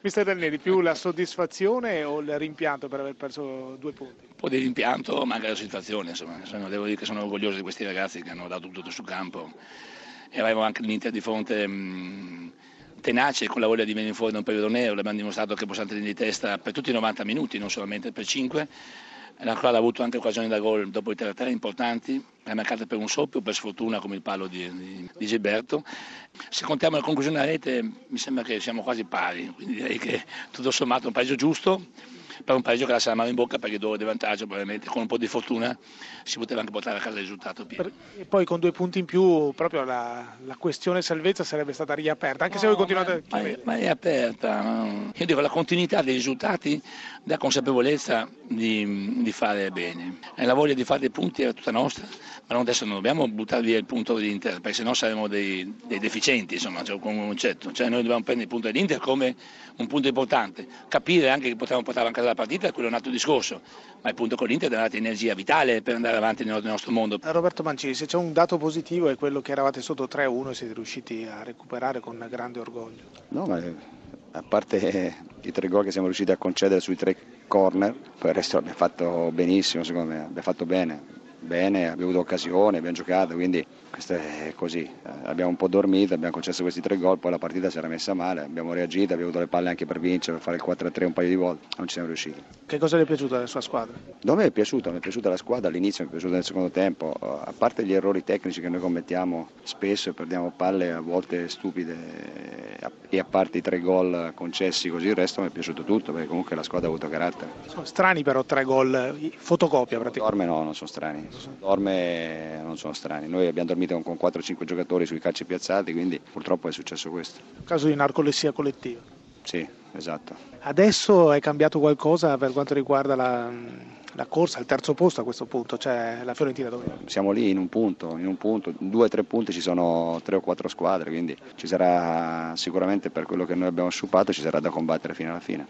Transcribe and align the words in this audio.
Mister 0.00 0.24
Del 0.24 0.38
Neri, 0.38 0.58
più 0.58 0.80
la 0.80 0.94
soddisfazione 0.94 2.04
o 2.04 2.20
il 2.20 2.38
rimpianto 2.38 2.86
per 2.86 3.00
aver 3.00 3.14
perso 3.14 3.76
due 3.80 3.92
punti? 3.92 4.26
Un 4.28 4.36
po' 4.36 4.48
di 4.48 4.58
rimpianto, 4.58 5.24
ma 5.24 5.34
anche 5.34 5.48
la 5.48 5.56
situazione, 5.56 6.10
insomma. 6.10 6.38
Sono, 6.44 6.68
devo 6.68 6.84
dire 6.84 6.96
che 6.96 7.04
sono 7.04 7.22
orgoglioso 7.22 7.56
di 7.56 7.62
questi 7.62 7.84
ragazzi 7.84 8.22
che 8.22 8.30
hanno 8.30 8.46
dato 8.46 8.68
tutto 8.68 8.90
sul 8.90 9.04
campo 9.04 9.50
e 10.30 10.38
avevo 10.38 10.60
anche 10.60 10.82
l'Inter 10.82 11.10
di 11.10 11.20
fronte 11.20 11.66
mh, 11.66 12.52
tenace 13.00 13.48
con 13.48 13.60
la 13.60 13.66
voglia 13.66 13.82
di 13.82 13.92
venire 13.92 14.14
fuori 14.14 14.30
da 14.30 14.38
un 14.38 14.44
periodo 14.44 14.68
nero, 14.68 14.94
l'abbiamo 14.94 15.18
dimostrato 15.18 15.56
che 15.56 15.66
possiamo 15.66 15.88
tenere 15.88 16.06
di 16.06 16.14
testa 16.14 16.58
per 16.58 16.72
tutti 16.72 16.90
i 16.90 16.92
90 16.92 17.24
minuti, 17.24 17.58
non 17.58 17.68
solamente 17.68 18.12
per 18.12 18.24
5 18.24 18.68
la 19.40 19.54
squadra 19.54 19.78
ha 19.78 19.80
avuto 19.80 20.02
anche 20.02 20.16
occasioni 20.16 20.48
da 20.48 20.58
gol 20.58 20.90
dopo 20.90 21.12
i 21.12 21.14
3-3 21.14 21.48
importanti, 21.48 22.24
è 22.42 22.54
mancata 22.54 22.86
per 22.86 22.98
un 22.98 23.08
soppio, 23.08 23.40
per 23.40 23.54
sfortuna 23.54 24.00
come 24.00 24.16
il 24.16 24.22
palo 24.22 24.46
di, 24.48 24.70
di, 24.76 25.10
di 25.16 25.26
Gilberto. 25.26 25.84
Se 26.48 26.64
contiamo 26.64 26.96
la 26.96 27.02
conclusione 27.02 27.38
a 27.38 27.44
rete 27.44 27.82
mi 27.82 28.18
sembra 28.18 28.42
che 28.42 28.58
siamo 28.60 28.82
quasi 28.82 29.04
pari, 29.04 29.48
quindi 29.54 29.74
direi 29.74 29.98
che 29.98 30.24
tutto 30.50 30.70
sommato 30.70 31.04
è 31.04 31.06
un 31.06 31.12
pareggio 31.12 31.36
giusto 31.36 31.86
per 32.44 32.54
un 32.54 32.62
pareggio 32.62 32.86
che 32.86 32.92
lascia 32.92 33.10
la 33.10 33.16
mano 33.16 33.28
in 33.28 33.34
bocca 33.34 33.58
perché 33.58 33.78
due 33.78 33.90
ore 33.90 33.98
di 33.98 34.04
vantaggio 34.04 34.46
probabilmente 34.46 34.86
con 34.86 35.02
un 35.02 35.06
po' 35.06 35.18
di 35.18 35.26
fortuna 35.26 35.76
si 36.22 36.38
poteva 36.38 36.60
anche 36.60 36.72
portare 36.72 36.98
a 36.98 37.00
casa 37.00 37.16
il 37.16 37.22
risultato 37.22 37.66
pieno. 37.66 37.90
E 38.16 38.24
poi 38.24 38.44
con 38.44 38.60
due 38.60 38.72
punti 38.72 38.98
in 38.98 39.04
più 39.04 39.52
proprio 39.54 39.84
la, 39.84 40.36
la 40.44 40.56
questione 40.56 41.02
salvezza 41.02 41.44
sarebbe 41.44 41.72
stata 41.72 41.94
riaperta, 41.94 42.44
anche 42.44 42.56
no, 42.56 42.60
se 42.60 42.66
voi 42.66 42.76
continuate 42.76 43.22
ma, 43.30 43.38
a 43.38 43.42
ma, 43.42 43.48
ma 43.64 43.76
è 43.76 43.88
aperta. 43.88 44.86
Io 45.14 45.26
dico 45.26 45.40
la 45.40 45.48
continuità 45.48 46.02
dei 46.02 46.14
risultati 46.14 46.80
dà 47.22 47.36
consapevolezza 47.36 48.28
di, 48.46 49.22
di 49.22 49.32
fare 49.32 49.70
bene. 49.70 50.18
E 50.34 50.44
la 50.44 50.54
voglia 50.54 50.74
di 50.74 50.84
fare 50.84 51.00
dei 51.00 51.10
punti 51.10 51.42
era 51.42 51.52
tutta 51.52 51.70
nostra, 51.70 52.06
ma 52.46 52.58
adesso 52.58 52.84
non 52.84 52.94
dobbiamo 52.94 53.28
buttare 53.28 53.62
via 53.62 53.76
il 53.76 53.84
punto 53.84 54.14
dell'Inter 54.14 54.60
perché 54.60 54.78
sennò 54.78 54.94
saremo 54.94 55.28
dei, 55.28 55.74
dei 55.86 55.98
deficienti, 55.98 56.54
insomma, 56.54 56.82
cioè, 56.82 56.98
come 56.98 57.18
concetto. 57.18 57.72
Cioè, 57.72 57.88
noi 57.88 58.00
dobbiamo 58.00 58.22
prendere 58.22 58.48
il 58.48 58.52
punto 58.52 58.70
dell'Inter 58.70 58.98
come 58.98 59.36
un 59.76 59.86
punto 59.86 60.08
importante, 60.08 60.66
capire 60.88 61.30
anche 61.30 61.48
che 61.48 61.56
potremmo 61.56 61.82
portare 61.82 62.08
a 62.08 62.27
casa 62.28 62.34
la 62.34 62.34
partita, 62.34 62.72
quello 62.72 62.88
è 62.88 62.90
un 62.90 62.96
altro 62.96 63.10
discorso, 63.10 63.60
ma 64.02 64.08
il 64.10 64.14
punto 64.14 64.36
con 64.36 64.48
l'Inter 64.48 64.68
deve 64.68 64.82
dare 64.82 64.96
energia 64.96 65.34
vitale 65.34 65.82
per 65.82 65.94
andare 65.94 66.16
avanti 66.16 66.44
nel 66.44 66.62
nostro 66.62 66.92
mondo. 66.92 67.18
Roberto 67.20 67.62
Mancini, 67.62 67.94
se 67.94 68.06
c'è 68.06 68.16
un 68.16 68.32
dato 68.32 68.58
positivo 68.58 69.08
è 69.08 69.16
quello 69.16 69.40
che 69.40 69.52
eravate 69.52 69.80
sotto 69.80 70.04
3-1 70.04 70.50
e 70.50 70.54
siete 70.54 70.74
riusciti 70.74 71.24
a 71.24 71.42
recuperare 71.42 72.00
con 72.00 72.24
grande 72.28 72.60
orgoglio. 72.60 73.04
No, 73.28 73.46
ma 73.46 73.60
a 74.32 74.42
parte 74.42 75.14
i 75.40 75.52
tre 75.52 75.68
gol 75.68 75.84
che 75.84 75.90
siamo 75.90 76.06
riusciti 76.06 76.30
a 76.30 76.36
concedere 76.36 76.80
sui 76.80 76.96
tre 76.96 77.16
corner, 77.46 77.92
poi 78.18 78.30
il 78.30 78.36
resto 78.36 78.58
abbiamo 78.58 78.76
fatto 78.76 79.30
benissimo, 79.32 79.82
secondo 79.84 80.08
me, 80.08 80.20
abbiamo 80.20 80.42
fatto 80.42 80.66
bene 80.66 81.16
bene, 81.38 81.88
abbiamo 81.88 82.10
avuto 82.10 82.20
occasione, 82.20 82.78
abbiamo 82.78 82.96
giocato, 82.96 83.34
quindi 83.34 83.64
questo 83.90 84.14
è 84.14 84.52
così. 84.54 84.82
Eh, 84.82 85.10
abbiamo 85.24 85.50
un 85.50 85.56
po' 85.56 85.68
dormito, 85.68 86.14
abbiamo 86.14 86.32
concesso 86.32 86.62
questi 86.62 86.80
tre 86.80 86.96
gol, 86.96 87.18
poi 87.18 87.30
la 87.30 87.38
partita 87.38 87.70
si 87.70 87.78
era 87.78 87.88
messa 87.88 88.14
male, 88.14 88.42
abbiamo 88.42 88.72
reagito, 88.72 89.12
abbiamo 89.12 89.30
avuto 89.30 89.38
le 89.40 89.46
palle 89.46 89.68
anche 89.70 89.86
per 89.86 90.00
vincere, 90.00 90.38
per 90.38 90.44
fare 90.44 90.56
il 90.56 90.62
4-3 90.64 91.04
un 91.06 91.12
paio 91.12 91.28
di 91.28 91.34
volte, 91.36 91.66
non 91.76 91.86
ci 91.86 91.94
siamo 91.94 92.08
riusciti. 92.08 92.42
Che 92.66 92.78
cosa 92.78 92.96
le 92.96 93.02
è 93.02 93.06
piaciuto 93.06 93.34
della 93.34 93.46
sua 93.46 93.60
squadra? 93.60 93.94
No, 94.22 94.34
me 94.34 94.44
è 94.44 94.50
piaciuta, 94.50 94.90
mi 94.90 94.98
è 94.98 95.00
piaciuta 95.00 95.28
la 95.28 95.36
squadra 95.36 95.68
all'inizio, 95.68 96.04
mi 96.04 96.10
è 96.10 96.12
piaciuta 96.12 96.34
nel 96.34 96.44
secondo 96.44 96.70
tempo, 96.70 97.12
a 97.12 97.52
parte 97.56 97.84
gli 97.84 97.92
errori 97.92 98.24
tecnici 98.24 98.60
che 98.60 98.68
noi 98.68 98.80
commettiamo 98.80 99.48
spesso 99.62 100.10
e 100.10 100.12
perdiamo 100.12 100.52
palle 100.54 100.92
a 100.92 101.00
volte 101.00 101.48
stupide 101.48 102.67
e 103.08 103.18
a 103.18 103.24
parte 103.24 103.58
i 103.58 103.60
tre 103.60 103.80
gol 103.80 104.32
concessi 104.34 104.88
così 104.88 105.06
il 105.08 105.14
resto 105.14 105.40
mi 105.40 105.48
è 105.48 105.50
piaciuto 105.50 105.82
tutto 105.82 106.12
perché 106.12 106.28
comunque 106.28 106.56
la 106.56 106.62
squadra 106.62 106.88
ha 106.88 106.90
avuto 106.90 107.08
carattere. 107.08 107.50
Sono 107.66 107.84
strani 107.84 108.22
però 108.22 108.44
tre 108.44 108.64
gol, 108.64 109.30
fotocopia 109.36 109.98
praticamente. 109.98 110.36
Dorme 110.36 110.44
no, 110.44 110.62
non 110.62 110.74
sono 110.74 110.88
strani, 110.88 111.28
dorme 111.58 112.60
non 112.62 112.76
sono 112.76 112.92
strani, 112.92 113.28
noi 113.28 113.46
abbiamo 113.46 113.68
dormito 113.68 113.98
con 114.00 114.16
4-5 114.20 114.64
giocatori 114.64 115.06
sui 115.06 115.20
calci 115.20 115.44
piazzati 115.44 115.92
quindi 115.92 116.20
purtroppo 116.20 116.68
è 116.68 116.72
successo 116.72 117.10
questo. 117.10 117.40
Un 117.56 117.64
caso 117.64 117.86
di 117.86 117.94
narcolessia 117.94 118.52
collettiva. 118.52 119.00
Sì, 119.42 119.66
esatto. 119.92 120.34
Adesso 120.60 121.32
è 121.32 121.40
cambiato 121.40 121.78
qualcosa 121.80 122.36
per 122.36 122.52
quanto 122.52 122.74
riguarda 122.74 123.14
la, 123.14 123.50
la 124.12 124.26
corsa 124.26 124.58
al 124.58 124.66
terzo 124.66 124.94
posto 124.94 125.20
a 125.20 125.24
questo 125.24 125.46
punto, 125.46 125.78
cioè 125.78 126.20
la 126.24 126.34
Fiorentina 126.34 126.68
dove? 126.68 126.84
Siamo 127.06 127.30
lì 127.30 127.50
in 127.50 127.58
un 127.58 127.68
punto, 127.68 128.16
in 128.16 128.26
un 128.26 128.36
punto, 128.36 128.72
due 128.78 129.04
o 129.04 129.08
tre 129.08 129.24
punti 129.24 129.52
ci 129.52 129.60
sono 129.60 130.20
tre 130.22 130.36
o 130.36 130.40
quattro 130.40 130.68
squadre, 130.68 131.10
quindi 131.10 131.36
ci 131.54 131.66
sarà 131.66 132.54
sicuramente 132.56 133.10
per 133.10 133.24
quello 133.24 133.46
che 133.46 133.54
noi 133.54 133.68
abbiamo 133.68 133.90
sciupato 133.90 134.32
ci 134.32 134.42
sarà 134.42 134.60
da 134.60 134.70
combattere 134.70 135.14
fino 135.14 135.30
alla 135.30 135.40
fine. 135.40 135.66